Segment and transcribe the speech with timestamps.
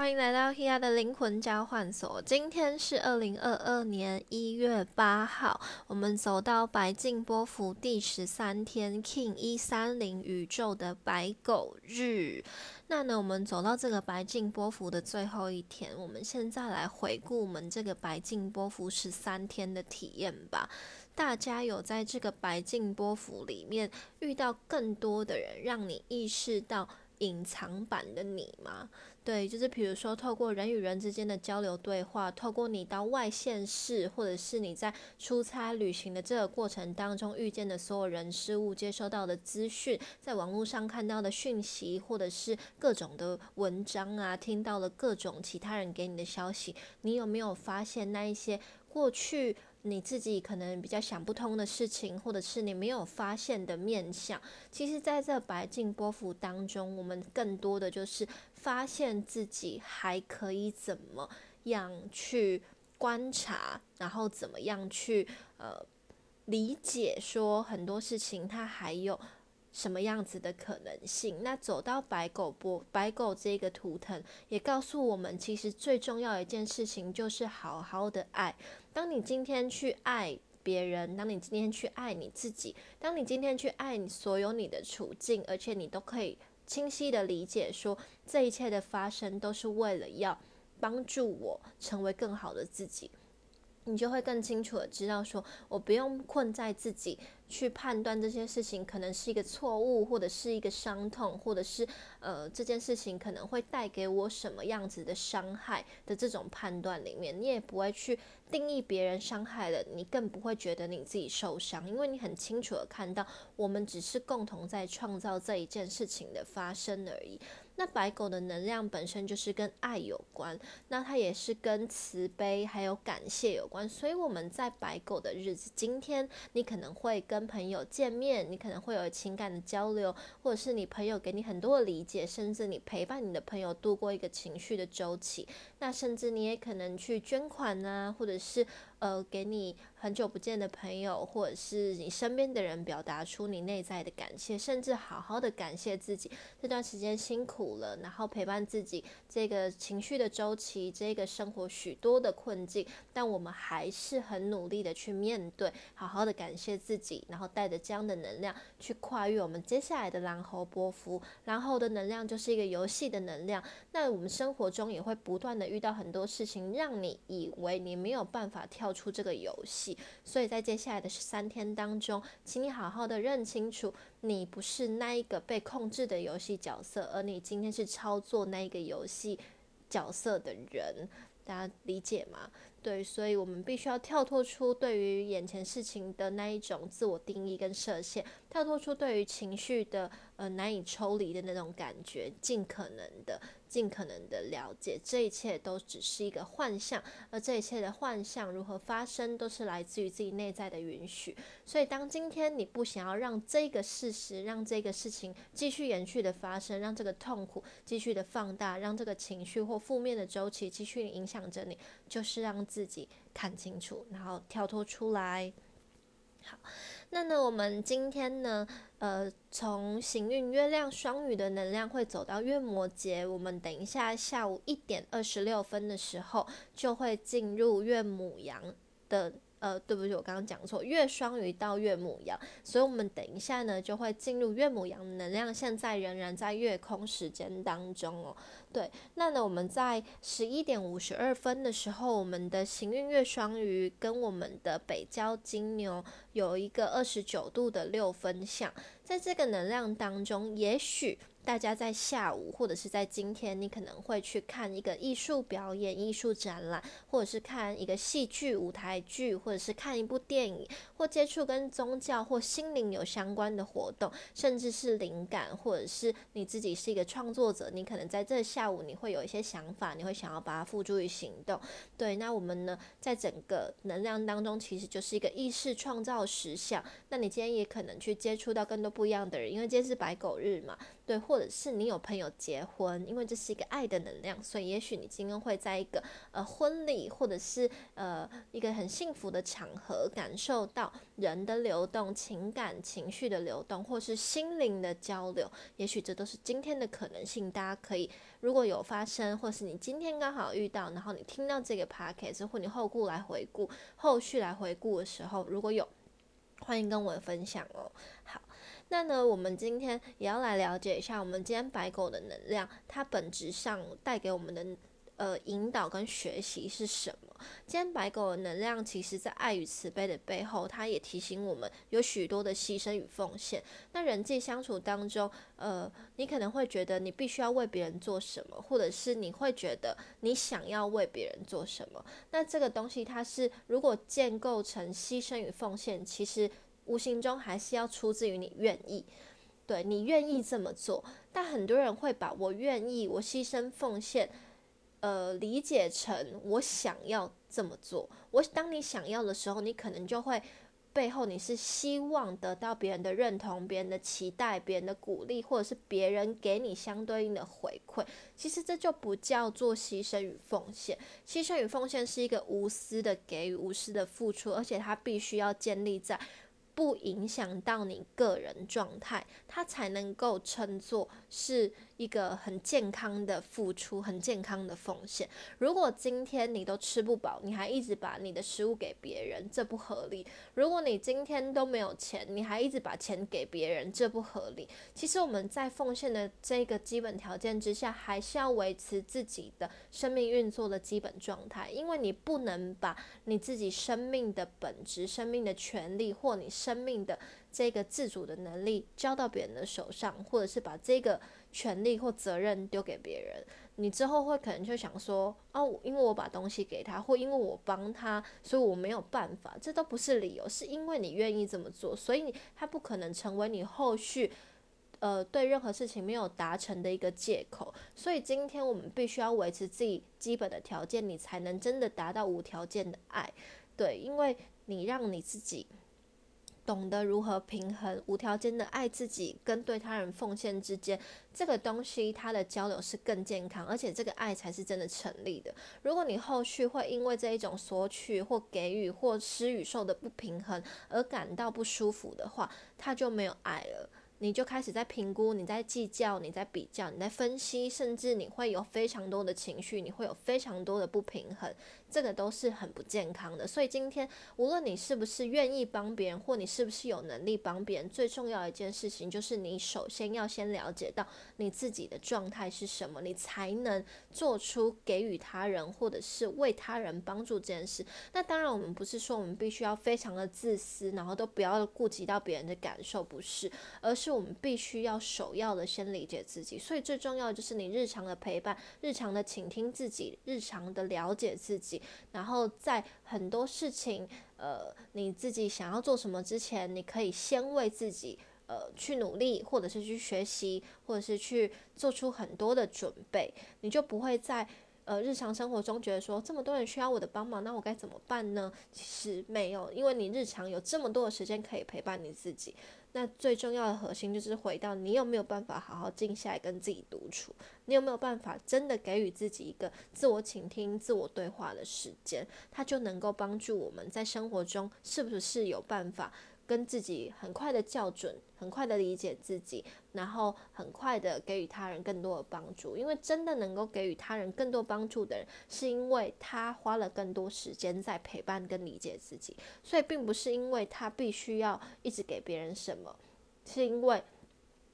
[0.00, 2.22] 欢迎来到 Hia 的灵魂交换所。
[2.22, 12.42] 今天是二零二二年一月八号，我们走到白净波幅第十三天，King 一三零宇宙的白狗日。
[12.86, 20.66] 那呢，我们走到这个白净波幅的最后一天，我们现在来回顾我们这个白净波幅十三天的体验吧。
[21.14, 23.90] 大家有在这个白净波幅里面
[24.20, 26.88] 遇到更多的人，让你意识到
[27.18, 28.88] 隐藏版的你吗？
[29.22, 48.58] 对，就是比如说，透过人与人之间的交流对话，透过你到外县市，或者是你在出差旅行的这个过程当中遇见的所有人事物，接收到的资讯，在网络上看到的讯息，或者是各种的文章啊，听到了各种其他人给你的消息，你有没有发现那一些
[48.88, 49.54] 过去？
[49.82, 54.38] 你自己可能比较想不通的事情，或者是你没有发现的面相，
[54.70, 58.28] 其实在这白净波幅当中，我们更多的就是
[58.60, 61.28] 发现自己还可以怎么
[61.64, 62.62] 样去
[62.98, 65.26] 观察，然后怎么样去
[65.58, 65.84] 呃
[66.44, 69.18] 理解，说很多事情它还有。
[69.72, 71.44] 什么样子的可能性？
[71.44, 78.52] 那走到白狗波白狗这个图腾，也告诉我们，其实最重要的一件事情就是好好的爱。
[78.92, 86.36] 当你今天去爱别人，当你今天去爱你自己，当你今天去爱你所有你的处境，而且你都可以
[86.70, 90.38] 清晰的理解，说这一切的发生都是为了要
[90.78, 93.10] 帮助我成为更好的自己。
[93.90, 101.86] 你就会更清楚的知道，说我不用困在自己去判断这些事情可能是一个错误，或者是一个伤痛，或者是
[102.20, 108.18] 呃这件事情可能会带给我什么样子的伤害的这种判断里面，你也不会去
[108.50, 117.40] 定义别人伤害了，你更不会觉得你自己受伤，因为你很清楚的看到，我们只是共同在创造这一件事情的发生而已。
[117.80, 123.88] 那白狗的能量本身就是跟爱有关，那它也是跟慈悲还有感谢有关。
[123.88, 135.48] 所以我们在白狗的日子，今天你可能会跟朋友见面，你可能会有情感的交流，或者是你朋友给你很多的理解，甚至你陪伴你的朋友度过一个情绪的周期。
[135.78, 138.66] 那甚至你也可能去捐款啊，或者是。
[139.00, 146.30] 呃，给你很久不见的朋友，或者是你身边的人，表达出你内在的感谢，甚至好好的感谢自己
[146.60, 161.20] 这段时间辛苦了，然后陪伴自己这个情绪的周期，这个生活许多的困境，但我们还是很努力的去面对，好好的感谢自己，然后带着这样的能量去跨越我们接下来的蓝猴波幅。
[161.46, 168.89] 蓝猴的能量就是一个游戏的能量，那我们生活中也会不断的遇到很多事情，让你以为你没有办法跳。
[168.92, 179.38] 出这个游戏，所以在接下来的三天当中，请你好好的认清楚，你不是那一个被控制的游戏角色，而你今天是操作那一个游戏
[179.88, 181.08] 角色的人，
[181.44, 182.50] 大家理解吗？
[182.82, 193.40] 对，所以我们必须要跳脱出对于眼前事情的那一种自我定义跟设限，跳脱出对于情绪的呃难以抽离的那种感觉，尽可能的。
[193.70, 197.00] 尽可能的了解，这一切都只是一个幻象，
[197.30, 201.36] 而这一切的幻象如何发生，都是来自于自己内在的允许。
[201.64, 211.78] 所以，当今天你不想要让这个事实、让这个事情继续延续的发生，让这个痛苦继续的放大，让这个情绪或负面的周期继续影响着你，
[212.08, 215.52] 就是让自己看清楚，然后跳脱出来。
[216.44, 216.58] 好。
[217.10, 218.66] 那呢，我们今天呢，
[218.98, 228.62] 呃，从行运月亮双鱼的能量会走到月摩羯，我们等一下下午一点二十六分的时候就会进入月母羊
[229.08, 229.32] 的。
[229.60, 238.34] 呃，对不起，我刚刚讲错，月双鱼到月母羊，所以我们等一下呢就会进入月母羊能量，现在仍然在月空时间当中哦。
[238.72, 248.72] 对，那呢我们在十一点五十二分的时候，我们的行运月双鱼跟我们的北交金牛有一个二十九度的六分相，
[249.04, 251.18] 在这个能量当中，也许。
[251.50, 260.64] 大家在下午或者是在今天，你可能会去看一个艺术表演、艺术展览，或者是看一个戏剧、舞台剧，或者是看一部电影，
[260.96, 271.60] 或接触跟宗教或心灵有相关的活动，甚至是灵感，或者是你自己是一个创作者，你可能在这下午你会有一些想法，你会想要把它付诸于行动。
[271.98, 276.80] 对，那我们呢，在整个能量当中，其实就是一个意识创造实相。
[277.08, 286.02] 那你今天也可能去接触到更多不一样的人，因为今天是白狗日嘛，对，或是你有朋友结婚，因为这是一个爱的能量，所以也许你今天会在一个
[286.32, 295.50] 呃婚礼，或者是呃一个很幸福的场合，感受到人的流动、情感情绪的流动，或是心灵的交流。
[295.76, 298.10] 也许这都是今天的可能性，大家可以
[298.40, 305.88] 如果有发生，或是你今天刚好遇到，然后你听到这个 podcast，或你后顾来回顾，后续来回顾的时候，如果有，
[306.60, 307.90] 欢迎跟我分享哦。
[308.24, 308.40] 好。
[308.92, 314.66] 那呢，我们今天也要来了解一下，我们今天白狗的能量，它本质上带给我们的
[315.16, 317.36] 呃引导跟学习是什么？
[317.66, 323.62] 今天白狗的能量，其实在爱与慈悲的背后，它也提醒我们有许多的牺牲与奉献。
[323.92, 332.04] 那人际相处当中，呃，你可能会觉得你必须要为别人做什么，或者是你会觉得你想要为别人做什么。
[332.32, 336.50] 那这个东西，它是如果建构成牺牲与奉献，其实。
[336.90, 339.04] 无形中还是要出自于你愿意，
[339.64, 341.04] 对你愿意这么做。
[341.32, 344.28] 但很多人会把我愿意、我牺牲奉献，
[344.98, 346.12] 呃，理解成
[346.44, 348.08] 我想要这么做。
[348.32, 350.42] 我当你想要的时候，你可能就会
[350.92, 358.04] 背后你是希望得到别人的认同、别人的期待、别人的鼓励，或者是别人给你相对应的回馈。
[358.34, 360.98] 其实这就不叫做牺牲与奉献。
[361.24, 366.18] 牺牲与奉献是一个无私的给予、无私的付出，而且它必须要建立在。
[366.74, 371.72] 不影响到你个人状态，它才能够称作是。
[372.00, 375.28] 一个很健康的付出，很健康的奉献。
[375.58, 380.26] 如果今天你都吃不饱，你还一直把你的食物给别人，这不合理。
[380.54, 384.66] 如果你今天都没有钱，你还一直把钱给别人，这不合理。
[384.94, 397.18] 其实我们在奉献的这个基本条件之下，还是要维持自己的生命运作的基本状态，因为你不能把你自己生命的本质、生命的权利或你生命的
[397.52, 401.20] 这个自主的能力交到别人的手上，或者是把这个。
[401.52, 403.44] 权利或责任丢给别人，
[403.76, 414.30] 你之后会可能就想说，哦，因为我把东西给他，或因为我帮他，所以我没有办法，这都不是理由，是因为你愿意这么做，所以你他不可能成为你后续，
[415.00, 417.74] 呃，对任何事情没有达成的一个借口。
[417.94, 423.32] 所以今天我们必须要维持自己基本的条件，你才能真的达到无条件的爱，
[423.76, 424.36] 对，因为
[424.66, 425.66] 你让你自己。
[426.70, 430.96] 懂得如何平衡无条件的爱自己跟对他人奉献之间，
[431.34, 435.52] 这个东西它的交流是更健康，而且这个爱才是真的成立的。
[435.82, 443.90] 如果你后续会因为这一种索取或给予或施与受的不平衡而感到不舒服的话，它就没有爱了。
[444.22, 451.50] 你就开始在评估，你在计较，你在比较，你在分析，甚至你会有非常多的情绪，你会有非常多的不平衡。
[451.90, 461.06] 这个都是很不健康的，所以今天无论你是不是愿意帮别人，或你是不是有能力帮别人，最重要一件事情就是你首先要先了解到
[461.36, 467.84] 你自己的状态是什么，你才能做出给予他人或者是为他人帮助这件事。
[468.12, 473.50] 那当然，我们不是说我们必须要非常的自私，然后都不要顾及到别人的感受，不是，
[473.80, 476.58] 而是我们必须要首要的先理解自己。
[476.58, 481.79] 所以最重要的就是你日常的陪伴，日常的倾听自己，日常的了解自己。
[482.12, 494.46] 然后在很多事情，呃，你自己想要做什么之前，你可以先为自己，呃，去努力，或者是去学习，或者是去做出很多的准备，你就不会在
[494.84, 498.52] 呃日常生活中觉得说这么多人需要我的帮忙，那我该怎么办呢？
[498.72, 502.54] 其实没有，因为你日常有这么多的时间可以陪伴你自己。
[502.92, 507.34] 那最重要的核心就是回到你有没有办法好好静下来跟自己独处，
[507.66, 516.12] 你有没有办法真的给予自己一个自我倾听、自我对话的时间，它就能够帮助我们在生活中是不是有办法。
[516.46, 522.74] 跟自己很快的校准，很快的理解自己，然后很快的给予他人更多的帮助。
[522.74, 532.96] 因为真的能够给予他人更多帮助的人，是因为他花了更多时间在陪伴跟理解自己，所以并不是因为他必须要一直给别人什么，
[533.44, 534.02] 是因为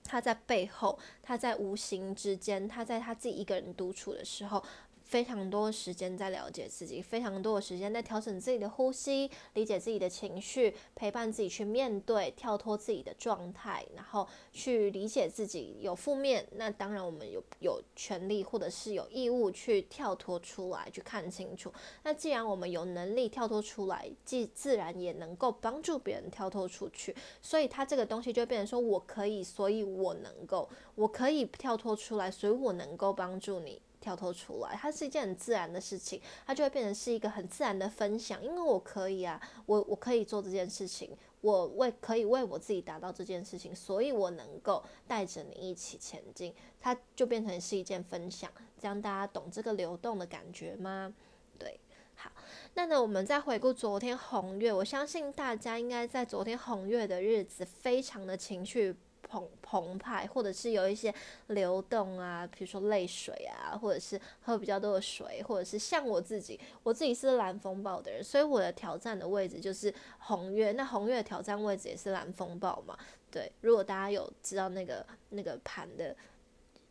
[0.05, 4.63] 他在背后，他在无形之间，他在他自己一个人独处的时候。
[5.07, 21.73] 非常多时间在了解自己，非常多的时间在调整自己的呼吸，理解自己的情绪，陪伴自己去面对，跳脱自己的状态，然后去理解自己有负面，那当然我们有有权利或者是有义务去跳脱出来，去看清楚。
[22.03, 33.81] 那既然我们有能力跳脱出来，既自然也能够帮助别人跳脱出去，所以它这个东西就变成说我可以，所以我能够，我可以跳脱出来，所以我能够帮助你。
[34.07, 38.41] 跳脱出来，它是一件很自然的事情，它就会变成是一个很自然的分享。
[38.41, 41.11] 因为我可以啊，我我可以做这件事情，
[41.41, 48.49] 我为可以为我自己达到这件事情，所以我能够带着你一起前进，它就变成是一件分享，
[48.81, 51.13] 这样大家懂这个流动的感觉吗？
[51.59, 51.81] 对，
[52.15, 52.31] 好，
[52.75, 58.95] 那呢，我们再回顾昨天红月，我相信大家应该在昨天红月的日子，非常的情绪。
[59.29, 61.13] 澎澎湃，或者是有一些
[61.49, 70.73] 流动啊，比如说泪水啊，或者是喝比较多的水，或者是像我自己，我自己是蓝风暴的人，所以我的挑战的位置就是红月。
[70.73, 72.97] 那红月的挑战位置也是蓝风暴嘛？
[73.31, 76.17] 对，如果大家有知道那个那个盘的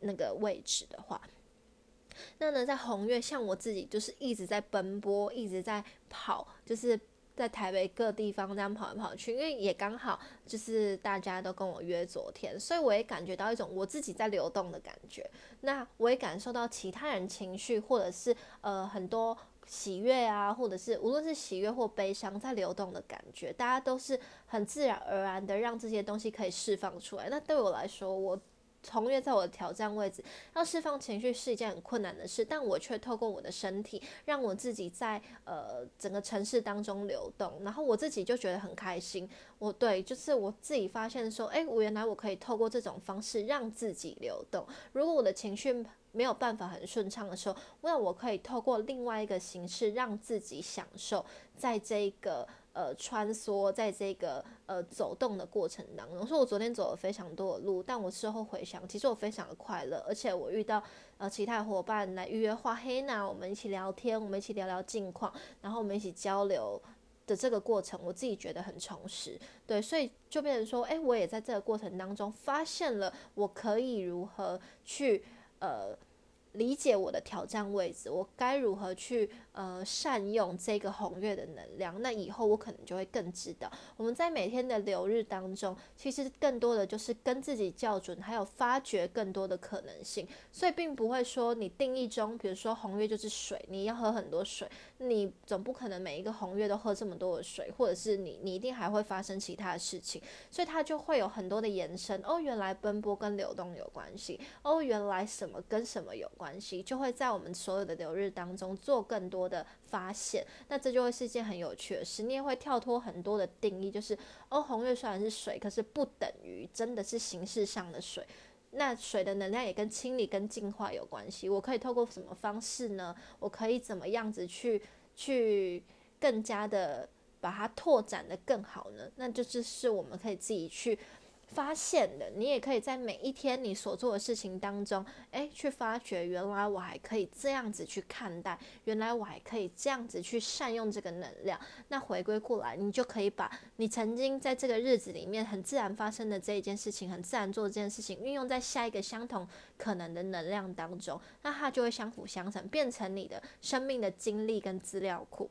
[0.01, 1.21] 那个位置的话，
[2.37, 6.99] 那呢，在红月，像我自己就是一直在奔波，一直在跑，就是。
[7.35, 15.29] 在台北各地方这样跑来跑去，因为也刚好就是大家都跟我约昨天，所以我也感觉到一种我自己在流动的感觉。
[15.61, 19.37] 那我也感受到其他人情绪，或者是呃很多
[19.67, 27.27] 喜悦啊，或者是无论是喜悦或悲伤在流动的感觉，大家都是很自然而然的让这些东西可以释放出来。
[27.29, 28.39] 那对我来说，我。
[28.85, 30.23] 从越在我的挑战位置，
[30.55, 39.27] 要释放情绪是一件很困难的事，但我却透过我的身体，让我自己在呃整个城市当中流动，然后我自己就觉得很开心。
[39.57, 44.65] 我对，就是我自己发现说，哎，我原来我可以透过这种方式让自己流动。
[44.93, 45.83] 如果我的情绪
[46.15, 52.47] 没有办法很顺畅的时候，那我可以透过另外一个形式让自己享受在这个。
[52.75, 60.83] 呃，穿梭在这个呃走动的过程当中，说我昨天走了非常多的路，但我事后回想，其实我非常的快乐，而且我遇到
[61.17, 66.77] 呃其他伙伴来预约画黑呢，我们一起聊天，我们一起聊聊近况，然后我们一起交流
[67.25, 75.23] 的这个过程，我自己觉得很充实，对，所以就变成说，哎，我也在这个过程当中发现了我可以如何去
[75.59, 75.97] 呃。
[76.55, 81.99] 理解我的挑战位置，我该如何去呃善用这个红月的能量？
[81.99, 90.25] 那以后我可能就会更知道，我们在每天的流日当中，其实更多的就是跟自己校准，还有发掘更多的可能性。
[90.51, 94.69] 所以并不会说你定义中，比如说红月就是水，你要喝很多水，
[94.99, 102.21] 你总不可能每一个红月都喝这么多的水，或者是你你一定还会发生其他的事情，所以它就会有很多的延伸。
[102.23, 104.39] 哦，原来奔波跟流动有关系。
[104.61, 106.45] 哦，原来什么跟什么有关。
[106.45, 112.23] 关系就会在我们所有的流日当中做更多的发现，那这就会是一件很有趣的事。
[112.23, 114.17] 你也会跳脱很多的定义，就是
[114.49, 118.25] 哦，红月虽然是水，可是不等于真的是形式上的水。
[118.71, 121.47] 那水的能量也跟清理、跟净化有关系。
[121.47, 123.15] 我可以透过什么方式呢？
[123.39, 124.81] 我可以怎么样子去
[125.15, 125.81] 去
[126.19, 127.07] 更加的
[127.39, 129.09] 把它拓展的更好呢？
[129.15, 130.97] 那就是是我们可以自己去。
[131.47, 141.59] 发现的，你也可以在每一天你所做的事情当中，诶，去发掘原来我还可以这样子去看待，原来我还可以这样子去善用这个能量。
[141.87, 149.47] 那回归过来，你就可以把你曾经在这个日子里面很自然发生的这一件事情，很自然做这件事情，运用在下一个相同
[149.77, 155.49] 可能的能量当中，那它就会相辅相成，变成你的生命的经历跟资料库。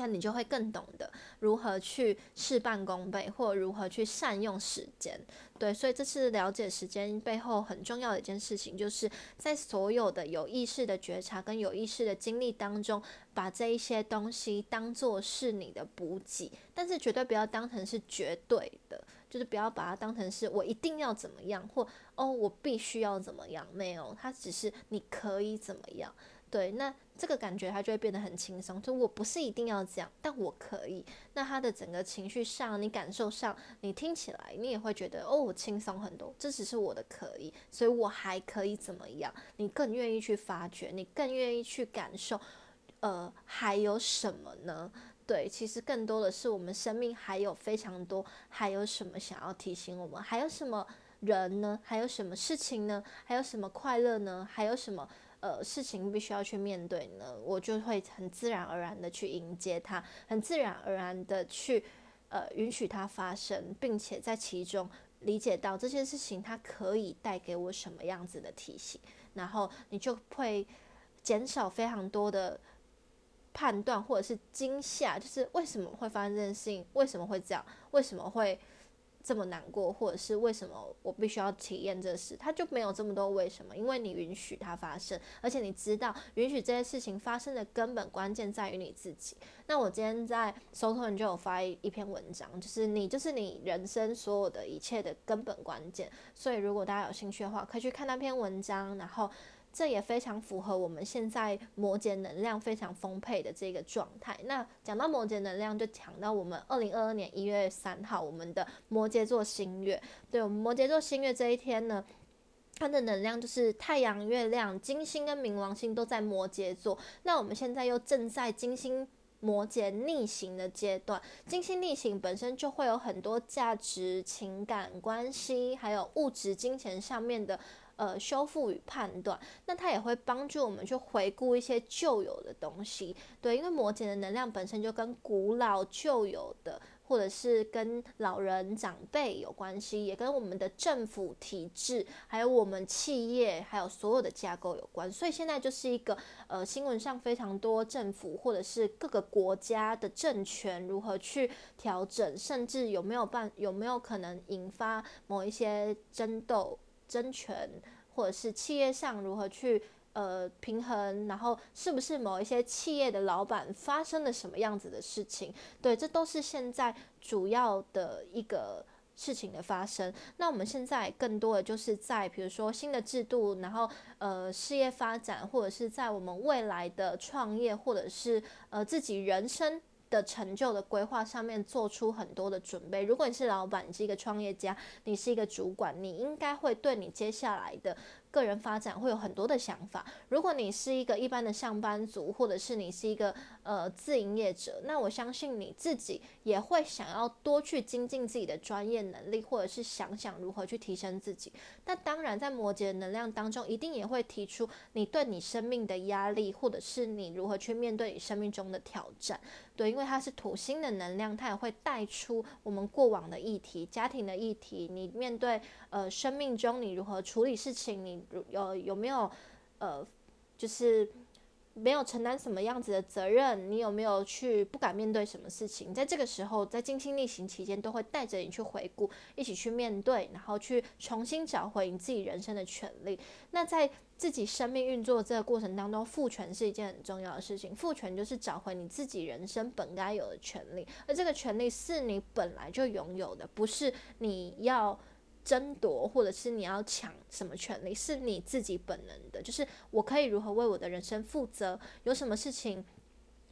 [0.00, 5.20] 那你就会更懂得如何去事半功倍，或如何去善用时间。
[5.58, 13.02] 对，所以这次了解时间背后很重要的一件事情，就是在所有的有意识的觉察跟有意识的经历当中，
[13.34, 26.10] 把这一些东西当做是你的补给，但是绝对不要当成是绝对的，就是不要把它当成是我一定要怎么样，或哦我必须要怎么样，没有，它只是你可以怎么样。
[26.50, 28.82] 对，那这个感觉它就会变得很轻松。
[28.82, 31.04] 就我不是一定要这样，但我可以。
[31.34, 36.34] 那他的整个情绪上，你感受上，你听起来，你也会觉得哦，我轻松很多。
[36.36, 39.32] 这只是我的可以，所以我还可以怎么样？
[39.58, 42.40] 你更愿意去发掘，你更愿意去感受。
[42.98, 44.90] 呃，还有什么呢？
[45.24, 50.20] 对，其实更多的是我们生命还有非常多，还有什么想要提醒我们？
[50.20, 50.84] 还有什么
[51.20, 51.78] 人呢？
[51.84, 53.02] 还有什么事情呢？
[53.24, 54.48] 还有什么快乐呢？
[54.50, 55.08] 还有什么？
[55.40, 61.82] 呃，事情必须要去面对呢，我就会很自然而然的去迎接它，很自然而然的去
[62.28, 64.86] 呃允许它发生，并且在其中
[65.20, 69.00] 理解到这件事情它可以带给我什么样子的提醒，
[69.32, 70.66] 然后你就会
[71.22, 72.60] 减少非常多的
[73.54, 78.60] 判断或者是惊吓，就是为什么会发生这件事情，为什么会这样，为什么会。
[79.22, 82.36] 这么难过，或者是为什么我必须要体验这事？
[82.36, 89.36] 他就没有这么多为什么，因为你允许它发生，而且你知道允许这些事情发生的根本关键在于你自己。
[89.66, 96.10] 那我今天在搜托人就有发一一篇文章，就是你就是你人生所有的一切的根本关键。
[96.34, 99.30] 所以如果大家有兴趣的话，可以去看那篇文章，然后
[99.72, 104.36] 这也非常符合我们现在摩羯能量非常丰沛的这个状态。
[104.44, 110.02] 那讲到摩羯能量，就讲到我们二零二二年一月三号，我们的摩羯座新月。
[110.30, 112.04] 对我们摩羯座新月这一天呢，
[112.78, 116.98] 它的能量就是太阳、月亮、金星跟冥王星都在摩羯座。
[117.22, 119.06] 那我们现在又正在金星
[119.38, 121.22] 摩羯逆行的阶段。
[121.46, 127.58] 金星逆行本身就会有很多价值、情感关系，还有物质、金钱上面的。
[128.00, 145.12] 呃，修复与判断，那它也会帮助我们去回顾一些旧有的东西，对，因为摩羯的能量本身就跟古老旧有的，或者是跟老人长辈有关系，也跟我们的政府体制，还有我们企业，还有所有的架构有关。
[145.12, 146.16] 所以现在就是一个
[146.46, 156.78] 呃，新闻上非常多政府或者是各个国家的政权如何去调整，甚至有没有办有没有可能引发某一些争斗。
[157.10, 157.68] 争权，
[158.14, 165.52] 或者是企业上如何去呃平衡，然后是不是某一些企业的老板发生了什么样子的事情？
[165.82, 168.86] 对，这都是现在主要的一个
[169.16, 170.14] 事情的发生。
[170.36, 179.82] 那我们现在更多的就是在比如说新的制度，然后呃事业发展，或者是在我们未来的创业，或者是呃自己人生。
[180.10, 183.04] 的成就的规划上面做出很多的准备。
[183.04, 187.96] 如果你是老板，你是一个创业家，你是一个主管，你应该会对你接下来的。
[188.32, 190.06] 个人发展会有很多的想法。
[190.28, 201.52] 如果你是一个一般的上班族，或者是你是一个呃自营业者，那我相信你自己也会想要多去精进自己的专业能力，或者是想想如何去提升自己。
[201.86, 209.40] 那当然，在摩羯的能量当中，一定也会提出你对你生命的压力，或者是你如何去面对你生命中的挑战。
[209.80, 214.86] 对，因为它是土星的能量，它也会带出我们过往的议题、家庭的议题。
[214.92, 215.58] 你面对
[215.88, 218.22] 呃生命中你如何处理事情，你。
[218.50, 219.30] 有有没有
[219.78, 220.06] 呃，
[220.58, 221.10] 就是
[221.80, 223.70] 没有承担什么样子的责任？
[223.70, 225.94] 你有没有去不敢面对什么事情？
[225.94, 233.18] 在这个时候，在金星逆行期间，都会带着你去回顾，一起去面对，然后去重新找回你自己人生的权利。
[233.52, 237.74] 那在自己生命运作这个过程当中，赋权是一件很重要的事情。
[237.74, 244.98] 赋权就是找回你自己人生本该有的权利，而这个权利是你本来就拥有的，不是你要。
[245.44, 249.42] 争夺，或者是你要抢什么权利，是你自己本能的。
[249.42, 252.84] 就是我可以如何为我的人生负责，有什么事情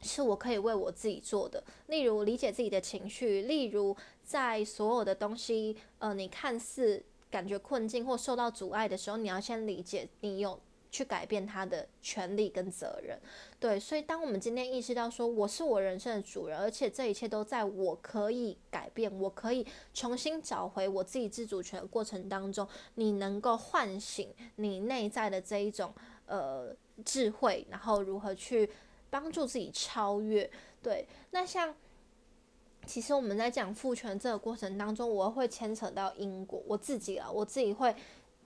[0.01, 1.63] 是我可以为我自己做的。
[1.87, 10.59] 例如理解自己的情绪，例如在所有的东西，呃，你看似感觉困境或受到阻碍的时候，你要先理解你有。
[10.91, 13.19] 去改变他的权利跟责任，
[13.59, 25.93] 对，所以当我们今天意识到说我是我人生的主人，而且这一切都在我可以改变，我可以重新找回我自己自主权的过程当中，你能够唤醒你内在的这一种
[26.25, 26.75] 呃
[27.05, 28.67] 智慧，然后如何去
[29.11, 30.49] 帮助自己超越？
[30.81, 31.75] 对，那像
[32.87, 37.95] 其实我们在讲父权这个过程当中，我会牵扯到因果，我自己啊，我自己会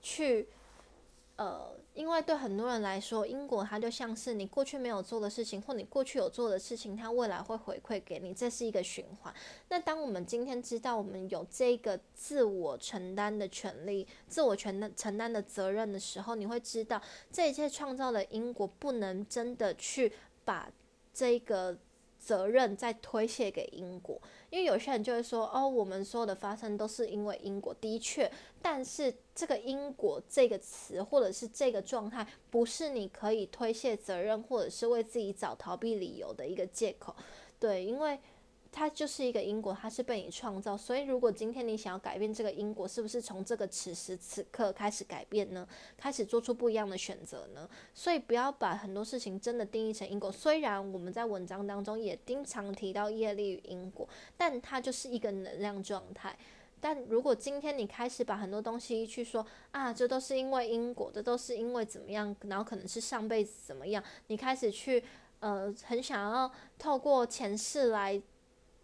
[0.02, 0.46] 去
[1.36, 1.74] 呃。
[1.94, 9.32] 因为对很多人来说，因果它就像是你过去没有做的事情，或你过去有做的事情，它未来会回馈给你，这是一个循环。
[9.68, 20.12] 那当我们今天知道我们有这个自我承担的权利、自我承担承担的责任的时候，你会知道这一切创造的因果不能真的去
[20.44, 20.68] 把
[21.12, 21.78] 这个。
[22.24, 28.30] 责任在推卸给因果，因为有些人就会说：“哦，我们所有的发生都是因为因果。”的确，
[28.62, 37.14] 但是这个因果这个词，或者是这个状态，不是你可以推卸责任，或者是为自己找逃避理由的一个借口。
[37.58, 38.18] 对，因为。
[38.76, 45.64] 它就是一个因果，它是被你创造，所以如果今天你想要改变这个因果，是不是从这个此时此刻开始改变呢？
[45.96, 47.68] 开始做出不一样的选择呢？
[47.94, 50.32] 所以不要把很多事情真的定义成因果。
[50.32, 56.36] 虽然我们在文章当中也经常提到业力与因果，但它就是一个能量状态。
[56.80, 65.04] 但如果今天你开始把很多东西去说啊，这都是因为因果，这都是因为怎么样，然后可能是上辈子怎么样，你开始去
[65.38, 68.20] 呃很想要透过前世来。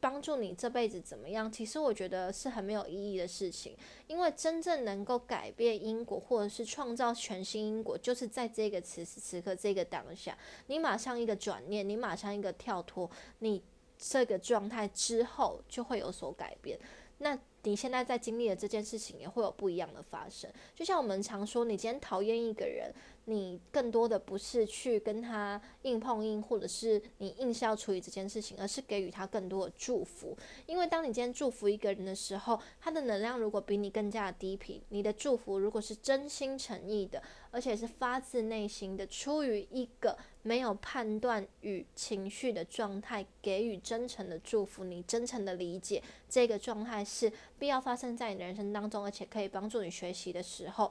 [0.00, 1.52] 帮助你这辈子怎么样？
[1.52, 10.36] 其实我觉得是很没有意义的事情，因为真正能够改变因果，或者是创造全新因果，就是在这个此时此刻这个当下，
[10.68, 13.10] 你马上一个转念，你马上一个跳脱，
[13.40, 13.62] 你
[13.98, 16.78] 这个状态之后就会有所改变。
[17.18, 20.50] 那你现在在经历的这件事情，也会有不一样的发生。
[20.74, 22.90] 就像我们常说，你今天讨厌一个人，
[23.26, 30.36] 你更多的不是去跟他硬碰硬，或者是你硬是要处理这件事情，而是给予他更多的祝福。
[30.66, 50.90] 因为当你今天祝福一个人的时候，他的能量如果比你更加的低频，你的祝福如果是真心诚意的，而且是发自内心的，出于一个没有判断与情绪的状态，给予真诚的祝福，你真诚的理解这个状态是必要发生在你的人生当中，而且可以帮助你学习的时候。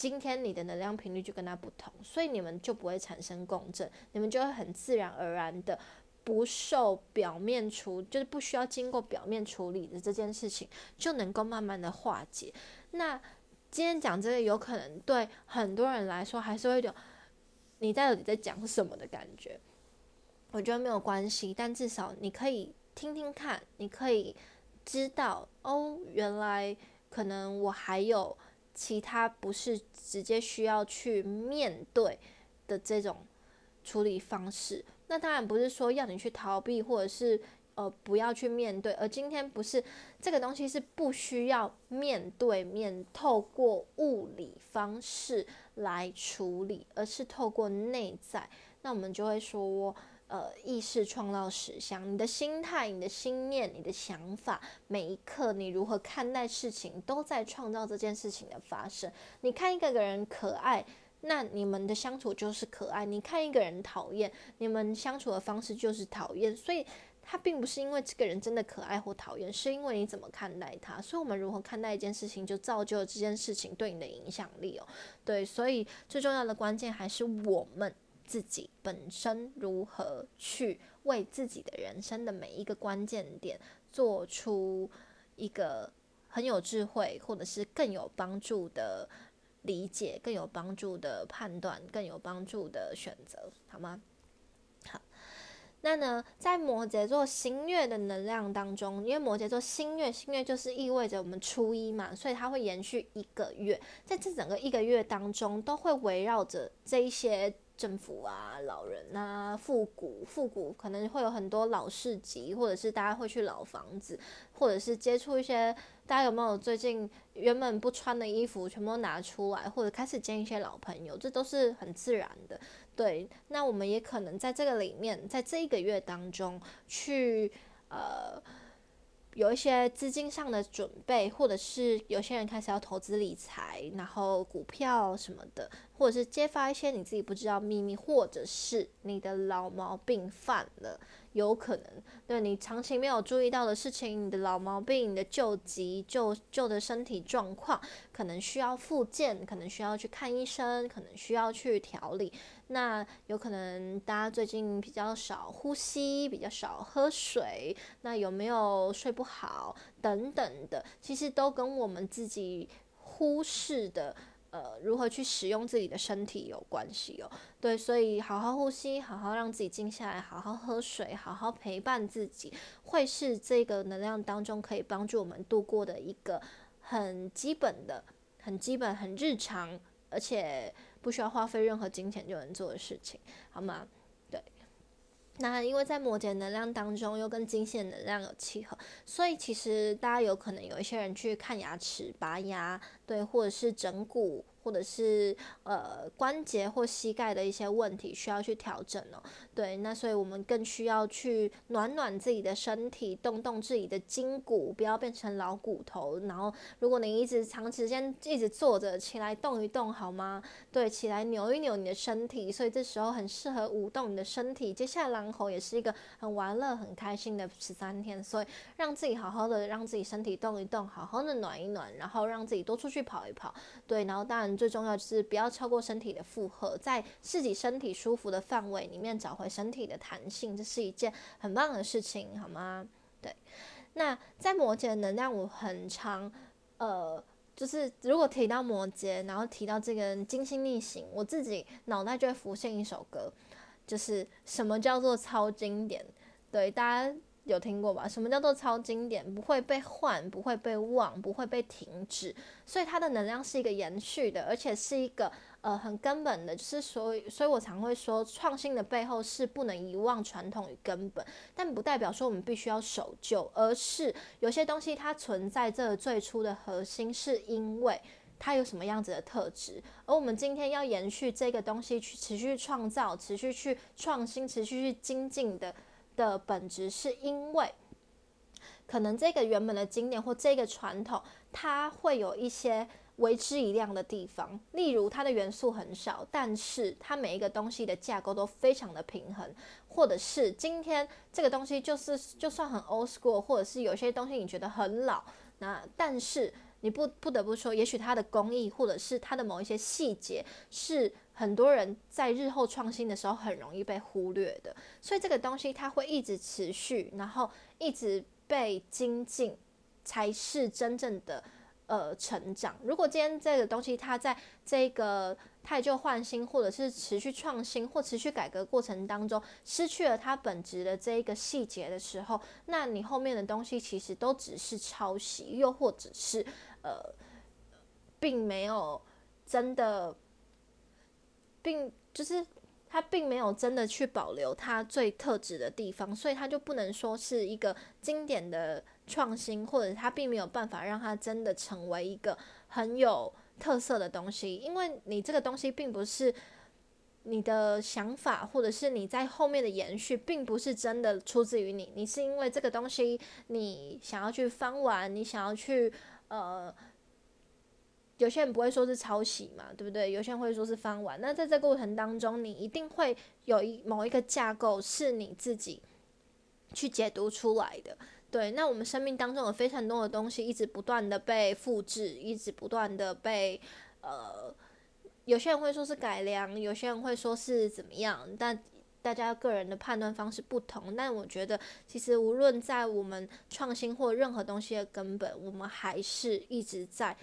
[0.00, 5.78] 今天你的能量频率就跟他不同，所以你们就不会产生共振，你们就会很自然而然的
[6.24, 12.50] 不受表面处，就是不需要经过表面处理的这件事情，就能够慢慢的化解。
[12.92, 13.20] 那
[13.70, 16.94] 今天讲这个，有可能对很多人来说还是会有
[17.80, 19.60] 你到底在讲什么的感觉。
[20.50, 24.34] 我觉得没有关系，但至少你可以听听看，你可以
[24.82, 26.74] 知道哦，原来
[27.10, 28.34] 可能我还有。
[28.80, 32.18] 其他不是直接需要去面对
[32.66, 33.18] 的这种
[33.84, 37.38] 处理方式，那当然不是说要你去逃避，或者是
[37.74, 38.94] 呃不要去面对。
[38.94, 39.84] 而今天不是
[40.18, 48.48] 这个东西是不需要面对面透过物理方式来处理，而是透过内在。
[48.80, 49.94] 那我们就会说。
[50.30, 59.10] 呃，意识创造实相，你的心态、你的心念、你的想法，每一刻你如何看待事情，都在创造这件事情的发生。
[59.40, 60.86] 你看一个人可爱，
[61.22, 66.56] 那你们的相处就是可爱；你看一个人讨厌，你们相处的方式就是讨厌。
[66.56, 66.86] 所以，
[67.20, 71.02] 他并不是因为这个人真的可爱或讨厌，是因为你怎么看待他。
[71.02, 74.86] 所以，我们如何看待一件事情，就造就了这件事情对你的影响力哦。
[75.24, 77.92] 对，所以最重要的关键还是我们。
[78.30, 83.58] 自己本身如何去为自己的人生的每一个关键点
[83.90, 84.88] 做出
[85.34, 85.92] 一个
[86.28, 89.08] 很有智慧，或者是更有帮助的
[89.62, 94.00] 理解、更有帮助的判断、更有帮助的选择，好吗？
[94.86, 95.02] 好，
[95.80, 107.52] 那呢，在摩羯座新月的能量当中，因为摩羯座新月，新月就是意味着我们初一嘛，所以它会延续一个月，在这整个一个月当中，都会围绕着这一些。
[107.80, 114.20] 政府啊，老人啊，复古复古，可能会有很多老市集，或者是大家会去老房子，
[114.52, 115.74] 或者是接触一些
[116.06, 122.60] 大家有没有最近原本不穿的衣服全部拿出来，或者开始见一些老朋友，这都是很自然的。
[122.94, 127.50] 对，那我们也可能在这个里面，在这一个月当中去
[127.88, 128.38] 呃。
[129.34, 140.98] 有一些资金上的准备，或者是有些人开始要投资理财，然后股票什么的，或者是揭发一些你自己不知道秘密，或者是你的老毛病犯了。
[141.32, 141.84] 有可能，
[142.26, 147.80] 对你长期没有注意到的事情，你的老毛病、你的旧疾、旧旧的身体状况，
[148.12, 152.32] 可能需要复健，可能需要去看医生，可能需要去调理。
[152.68, 164.14] 那有可能大家最近比较少呼吸，比较少喝水，那有没有睡不好等等的，其实都跟我们自己忽视的。
[164.50, 167.30] 呃，如何去使用自己的身体有关系哦。
[167.60, 172.52] 对，所以好好呼吸，好好让自己静下来，好好喝水，好好陪伴自己，
[172.84, 176.42] 会是这个能量当中可以帮助我们度过的一个
[176.80, 178.02] 很基本的、
[178.42, 183.86] 很基本、很日常，而且不需要花费任何金钱就能做的事情，好吗？
[185.40, 188.76] 那因为在摩羯能量当中又跟金线能量有契合，
[189.06, 194.44] 所以其实大家有可能有一些人去看牙齿、拔牙，对，或者是整骨。
[194.70, 199.20] 或者是呃关节或膝盖的一些问题需要去调整哦，
[199.52, 206.20] 对，那所以我们更需要去暖暖自己的身体，动动自己的筋骨，不要变成老骨头。
[206.20, 210.40] 然后，如果你一直长时间一直坐着，起来动一动好吗？
[210.70, 212.52] 对，起来扭一扭你的身体。
[212.52, 214.72] 所以这时候很适合舞动你的身体。
[214.72, 223.52] 接下来狼猴也是一个很玩乐、很开心的十三天，所以让自己好好的让自己身体动一动，好好的暖一暖，然后让自己多出去跑一跑。
[223.84, 224.59] 对，然后当然。
[224.60, 232.86] 最重要就是不要超过身体的负荷，在自己身体舒服的范围里面找回身体的弹性，这是一件很棒的事情，好吗？
[233.22, 233.34] 对。
[233.94, 236.30] 那在摩羯能量，我很常，
[236.76, 237.24] 呃，
[237.56, 243.32] 就是如果提到摩羯，然后提到这个精心逆行，我自己脑袋就会浮现一首歌，
[243.86, 246.04] 就是什么叫做超经典？
[246.50, 247.16] 对，大家。
[247.50, 248.08] 有听过吧？
[248.08, 249.34] 什么叫做超经典？
[249.34, 252.34] 不会被换，不会被忘，不会被停止，
[252.64, 256.54] 所以它的能量是一个延续的，而且是一个呃很根本的。
[256.54, 268.00] 就是所以，所以我常会说，创新的背后是不能遗忘传统与根本，但不代表说我们必须要守旧，而是有些东西它存在这最初的核心，是因为
[268.38, 275.74] 它有什么样子的特质，而我们今天要延续这个东西去持续创造、持续去创新、持续去精进的
[276.20, 277.72] 的本质，是因为
[278.86, 282.86] 可能这个原本的经典或这个传统，它会有一些。
[283.20, 289.54] 为之一亮的地方，例如它的元素很少，但是它每一个东西的架构都非常的平衡，
[289.88, 295.22] 或者是今天这个东西就是就算很 old school，或者是有些东西你觉得很老，
[295.58, 309.56] 那但是你不不得不说，也许它的工艺或者是它的某一些细节是很多人在日后创新的时候很容易被忽略的，所以这个东西它会一直持续，然后一直被精进，
[310.04, 311.42] 才是真正的。
[311.86, 312.76] 呃，成长。
[312.84, 326.46] 如果今天这个东西它在这个太旧换新，或者是持续创新或持续改革过程当中，失去了它本质的这一个细节的时候，那你后面的东西其实都只是抄袭，又或者是
[326.82, 327.12] 呃，
[328.20, 329.02] 并没有
[329.44, 330.14] 真的，
[331.62, 332.44] 并就是
[332.88, 338.82] 它并没有真的去保留它最特质的地方，所以它就不能说是一个经典的。
[339.06, 346.32] 创新，或者它并没有办法让它真的成为一个很有特色的东西，因为你这个东西并不是
[347.24, 355.92] 你的想法，或者是你在后面的延续，并不是真的出自于你，你是因为这个东西你想要去翻玩，你想要去
[356.28, 356.72] 呃，
[358.20, 360.12] 有些人不会说是抄袭嘛，对不对？
[360.12, 365.80] 有些人会说是翻玩，那在这过程当中，你一定会有一某一个架构是你自己
[366.74, 367.96] 去解读出来的。
[368.30, 373.58] 对，那我们生命当中有非常多的东西，一直不断的被复制，一直不断的被
[374.02, 374.54] 呃，
[375.24, 378.62] 有些人会说是改良，有些人会说是怎么样，但
[379.00, 380.94] 大家个人的判断方式不同。
[380.94, 387.16] 但我觉得，其实无论在我们创新或任何东西的根本，我们还是一直在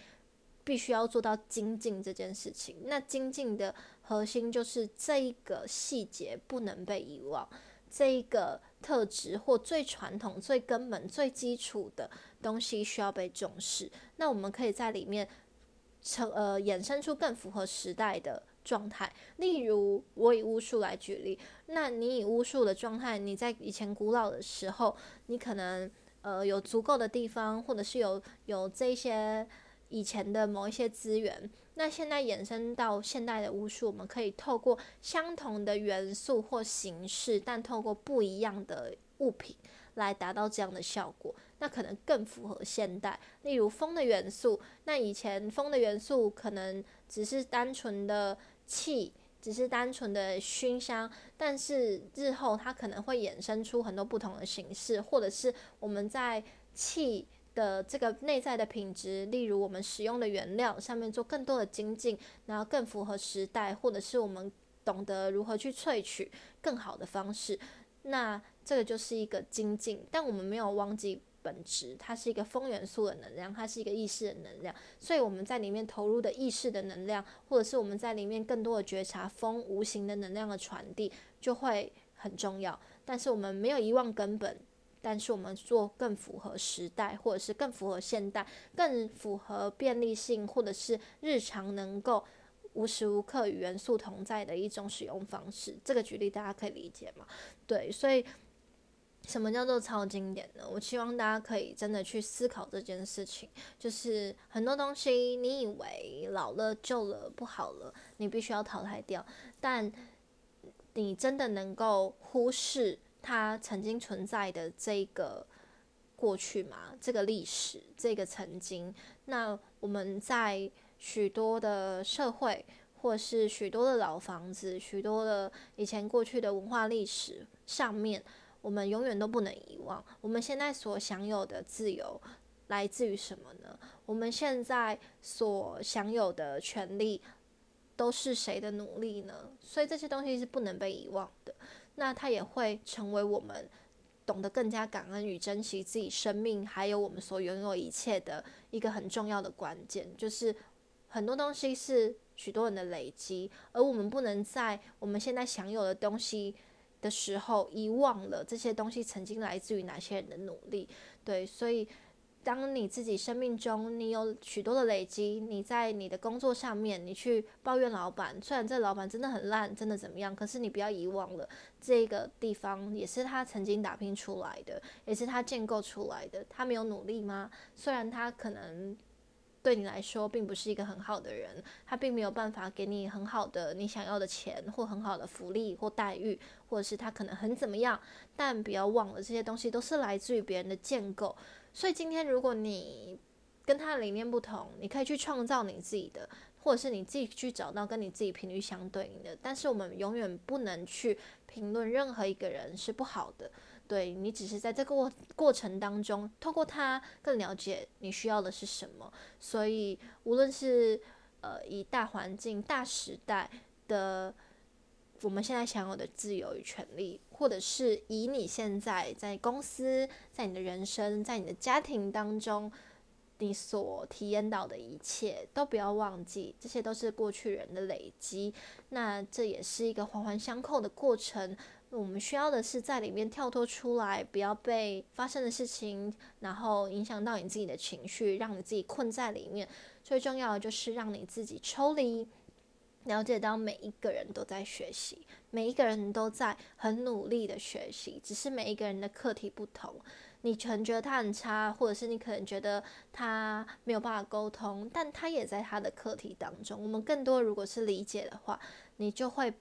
[0.68, 2.76] 必须要做到精进这件事情。
[2.84, 7.48] 那精进的核心就是这一个细节不能被遗忘。
[7.90, 13.90] 这一个特质或最传统、最根本、最基础的东西需要被重视。
[14.18, 15.26] 那我们可以在里面
[16.02, 19.10] 成呃衍生出更符合时代的状态。
[19.38, 24.94] 例如，我以巫术来举例，那你以巫术的状态，你在以前古老的时候，
[25.28, 25.90] 你可能
[26.24, 29.48] 呃有足够的地方，或者是有有这些
[29.90, 31.50] 以前的某一些资源。
[31.76, 39.56] 那现在衍生到现代的巫术，我们可以透过相同的元素或形式，但透过不一样的物品
[39.94, 41.36] 来达到这样的效果。
[41.60, 43.20] 那可能更符合现代。
[43.44, 57.28] 例如风的元素，那以前风的元素可能只是单纯的气，只是单纯的熏香，但是日后它可能会衍生出很多不同的形式，或者是我们在气。
[57.58, 62.16] 的这个内在的品质，例如我们使用的原料上面做更多的精进，
[62.46, 64.52] 然后更符合时代，或者是我们
[64.86, 67.60] 懂得如何去萃取更好的方式，
[68.04, 70.06] 那这个就是一个精进。
[70.12, 82.80] 但我们没有忘记本质，它是一个风元素的能量，它是一个意识的能量，所以我们在里面投入的意识的能量，或者是我们在里面更多的觉察风无形的能量的传递，就会很重要。
[83.04, 84.56] 但是我们没有遗忘根本。
[85.02, 92.24] 但是我们做更符合时代，或者是更符合现代，更符合便利性，或者是日常能够
[92.74, 95.76] 无时无刻与元素同在的一种使用方式。
[95.84, 97.26] 这个举例大家可以理解吗？
[97.66, 98.26] 对，所以
[99.28, 100.68] 什么叫做超经典呢？
[100.70, 103.50] 我希望大家可以真的去思考这件事情。
[103.80, 109.26] 就是很多东西，你以为老了、旧了、不好了，你必须要淘汰掉，
[109.60, 109.92] 但
[110.94, 113.00] 你真的能够忽视？
[113.22, 115.46] 它曾经存在的这个
[116.16, 118.94] 过去嘛，这个历史，这个曾经，
[119.26, 122.66] 那我们在许多的社会，
[123.02, 128.24] 或是许多的老房子，许多的以前过去的文化历史上面，
[128.62, 130.04] 我们永远都不能遗忘。
[130.22, 132.20] 我们现在所享有的自由
[132.68, 133.78] 来自于什么呢？
[134.06, 137.22] 我们现在所享有的权利
[137.96, 139.52] 都是谁的努力呢？
[139.62, 141.54] 所以这些东西是不能被遗忘的。
[142.00, 143.70] 那它也会成为我们
[144.26, 150.08] 懂得更加感恩与珍惜自己生命，还有我们所拥有一切的一个很重要的关键。
[150.16, 150.56] 就是
[151.08, 156.56] 很多东西是许多人的累积，而我们不能在我们现在享有的东西
[157.02, 160.88] 的时候遗忘了这些东西曾经来自于哪些人的努力。
[161.24, 161.88] 对，所以。
[162.48, 171.46] 当你自己生命中你有许多的累积，你在你的工作上面，你去抱怨老板，虽然这老板真的很烂，真的怎么样，可是你不要遗忘了
[171.82, 176.42] 这个地方也是他曾经打拼出来的，也是他建构出来的。
[176.50, 177.52] 他没有努力吗？
[177.76, 178.96] 虽然他可能
[179.62, 188.00] 对你来说并不是一个很好的人，他并没有办法给你很好的你想要的钱或很好的福利或待遇，或者是他可能很怎么样，
[188.38, 191.36] 但不要忘了这些东西都是来自于别人的建构。
[191.78, 193.20] 所以今天如果你
[193.64, 196.28] 跟他的理念不同，你可以去创造你自己的。
[196.64, 203.50] 或者是你自己去找到跟你自己频率相对应的，但是我们永远不能去评论任何一个人是不好的。
[203.88, 209.14] 对你只是在这个过过程当中，透过他更了解你需要的是什么。
[209.40, 211.00] 所以无论是
[211.40, 213.50] 呃以大环境、大时代
[213.88, 214.34] 的
[215.22, 222.72] 我们现在享有的自由与权利，或者是以你现在在公司、在你的人生、在你的家庭当中。
[223.40, 228.52] 你所体验到的一切都不要忘记，这些都是过去人的累积。
[228.90, 231.56] 那这也是一个环环相扣的过程。
[231.92, 239.70] 我们需要的是在里面跳脱出来，不要被发生的事情，然后影响到你自己的情绪，让你自己困在里面。
[240.04, 242.28] 最重要的就是让你自己抽离，
[243.08, 249.96] 了解到每一个人都在学习，每一个人都在很努力的学习，只是每一个人的课题不同。
[250.42, 256.82] 你可能觉得他很差，或者是你可能觉得他没有办法沟通，但他也在他的课题当中。
[256.82, 258.60] 我们更多如果是理解的话，
[258.98, 259.52] 你就会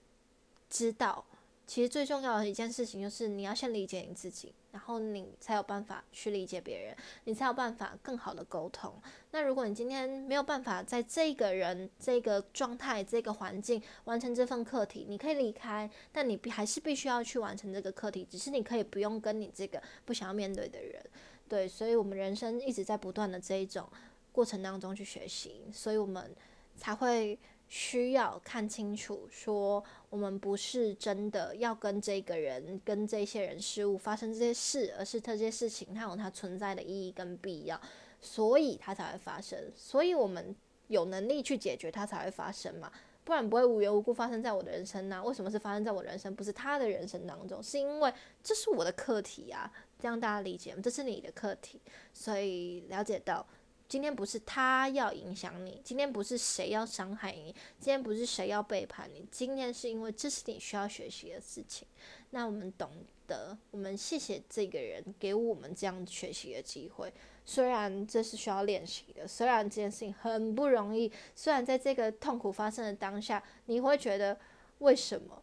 [0.68, 1.24] 知道。
[1.66, 8.94] 其实最重要的一件事情就是，你要先理解你自己，然后你才有办法去理解别人，你才有办法更好的沟通。
[9.32, 18.24] 那如果你今天没有办法在这个人、这个状态、这个环境完成这份课题，你可以离开，但你必还是必须要去完成这个课题。
[18.30, 21.04] 只是你可以不用跟你这个不想要面对的人，
[21.48, 21.66] 对。
[21.66, 23.88] 所以，我们人生一直在不断的这一种
[24.30, 26.32] 过程当中去学习，所以我们
[26.76, 27.36] 才会。
[27.68, 37.80] 需要看清楚，说我们不是真的要跟这个人、跟这些人事物发生这些事，而是这些事情它有它存在的意义跟必要，
[38.20, 39.58] 所以它才会发生。
[39.74, 40.54] 所以我们
[40.86, 42.92] 有能力去解决它才会发生嘛，
[43.24, 45.20] 不然不会无缘无故发生在我的人生呢？
[45.24, 47.60] 为什么是发生在我人生，不是他的人生当中？
[47.60, 48.12] 是因为
[48.44, 50.80] 这是我的课题啊，这样大家理解吗？
[50.80, 51.80] 这是你的课题，
[52.12, 53.44] 所以了解到。
[53.88, 61.86] 今天不是他要影响你，今天不是谁要伤害你，今天不是谁要背叛你，今天是因为这是你需要学习的事情。
[62.30, 62.90] 那我们懂
[63.26, 67.12] 得，我们谢谢这个人给我们这样学习的机会。
[67.44, 74.36] 虽然这是需要练习的，虽然这件事情很不容易，虽然在这个痛苦发生的当下，你会觉得
[74.78, 75.40] 为什么？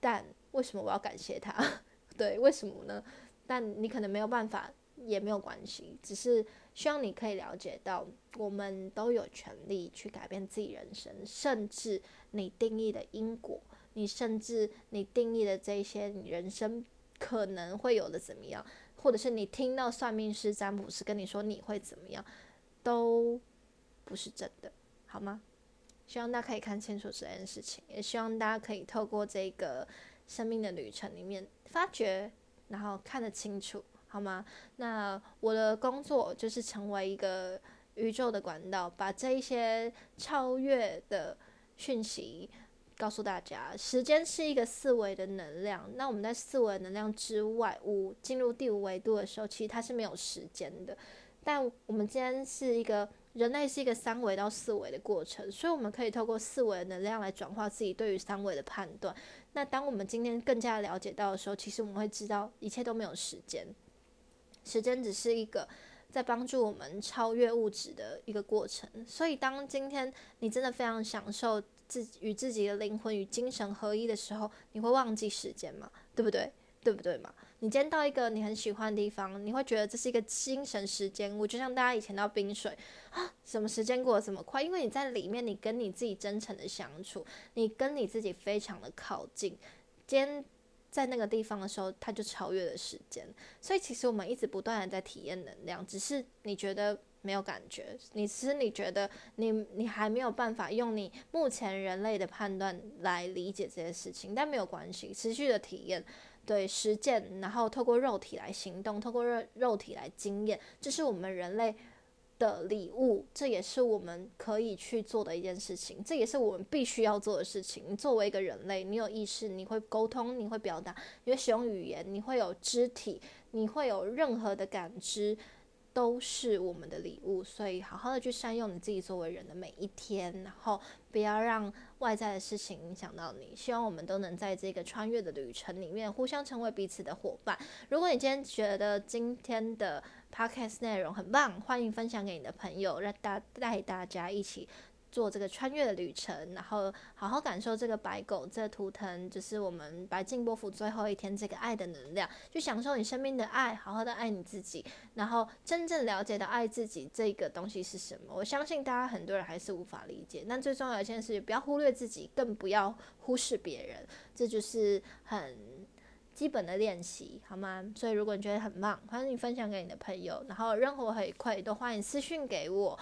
[0.00, 1.64] 但为什么我要感谢他？
[2.18, 3.02] 对，为什么呢？
[3.46, 4.70] 但你可能没有办法。
[5.06, 6.44] 也没有关系，只是
[6.78, 13.60] 希望你可以了解到，我们都有权利去改变自己人生，甚至你定义的因果，
[13.94, 16.86] 你甚至你定义的这些你人生
[17.18, 18.64] 可能会有的怎么样，
[18.98, 22.24] 或者是你听到算命师、占卜师跟你说你会怎么样，
[22.84, 23.40] 都
[24.04, 24.70] 不是真的，
[25.08, 25.42] 好吗？
[26.06, 29.84] 希望大家可以看清楚这件事情，也希望大家可以透过这个
[30.28, 32.30] 生命的旅程里面发掘，
[32.68, 33.82] 然后看得清楚。
[34.08, 34.44] 好吗？
[34.76, 37.60] 那我的工作就是成为一个
[37.94, 41.36] 宇宙的管道，把这一些超越的
[41.76, 42.48] 讯息
[42.96, 43.76] 告诉大家。
[43.76, 50.96] 时间是一个四维的能量，那我们在四维能量之外，五进入第五维度的时候，其实它是没有时间的。
[51.44, 59.14] 但我们今天是一个人类，是一个三维到四维的过程，所以我们可以透过四维的能量来转化自己对于三维的判断。
[59.52, 63.66] 那当我们今天更加了解到的时候，其实我们会知道一切都没有时间。
[64.68, 65.66] 时间只是一个
[66.10, 75.90] 在帮助我们超越物质的一个过程，所以当今天你真的非常享受自己与自己的灵魂与精神合一的时候，你会忘记时间吗？
[76.14, 76.52] 对不对？
[76.80, 77.34] 对不对嘛？
[77.58, 81.36] 你今天到一个你很喜欢的地方，你会觉得这是一个精神时间。
[81.36, 82.76] 我就像大家以前到冰水
[83.10, 84.62] 啊，什么时间过得这么快？
[84.62, 89.58] 因为你在里面，你跟你自己真诚的相处，你跟你自己非常的靠近。
[90.06, 90.44] 今天。
[90.90, 93.26] 在那个地方的时候，它就超越了时间。
[93.60, 106.04] 所以其实我们一直不断的在体验能量，只是你觉得没有感觉，你其实你觉得你你还没有办法用你目前人类的判断来理解这些事情，但没有关系，持续的体验，
[106.46, 111.74] 对实践，然后透过肉体来行动，透过肉肉体来经验，这是我们人类。
[112.38, 117.82] 的礼物，这也是我们可以去做的一件事情，这也是我们必须要做的事情。
[117.88, 123.20] 你作为一个人类，你有意识，你会沟通，你会表达，你会使用语言，你会有肢体，
[123.50, 125.36] 你会有任何的感知，
[125.92, 133.52] 都是我们的礼物，所以好好的去善用你自己作为人的每一天，然后不要让外在的事情影响到你。
[133.56, 137.58] 希望我们都能在这个穿越的旅程里面，互相成为彼此的伙伴。
[137.88, 144.68] 如果你今天觉得今天的 podcast 内容很棒，欢迎分享给你的朋友，让大带大家一起。
[145.10, 154.84] 做这个穿越的旅程，然后好好感受这个白狗这图腾，就是我们白净波幅最后一天这个爱的能量，去享受你生命的爱，好好的爱你自己，
[155.14, 158.34] 然后真正了解到爱自己这个东西是什么。
[158.34, 165.56] 我相信大家很多人还是无法理解，但最重要一件事，不要忽略自己，更不要忽视别人，这就是很
[166.34, 167.84] 基本的练习，好吗？
[167.96, 172.98] 所以如果你觉得很棒，欢迎你分享给你的朋友，然后任何回馈都欢迎私讯给我。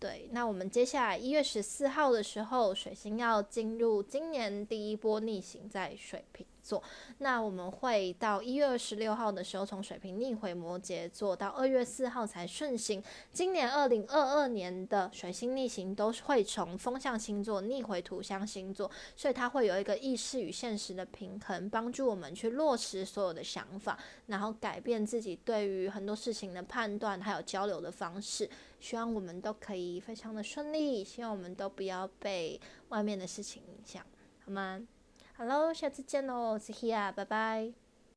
[0.00, 6.46] 对，那我们接下来一月十四号的时候，水星要进入今年第一波逆行在水瓶。
[6.70, 6.80] 座，
[7.18, 13.02] 那我们会到一月二十六号的时候，从水瓶逆回摩羯座，到二月四号才顺行。
[13.32, 28.48] 今年二零二二年的水星逆行都会从风象星座逆回土象星座，所以它会有一个意识与现实的平衡，帮助我们去落实所有的想法，然后改变自己对于很多事情的判断，还有交流的方式。
[28.78, 32.58] 希望我们都可以非常的顺利，希望我们都不要被
[32.88, 34.02] 外面的事情影响，
[34.44, 34.80] 好吗
[35.40, 37.72] ？Hello，下次见喽，我是 Hia，拜拜。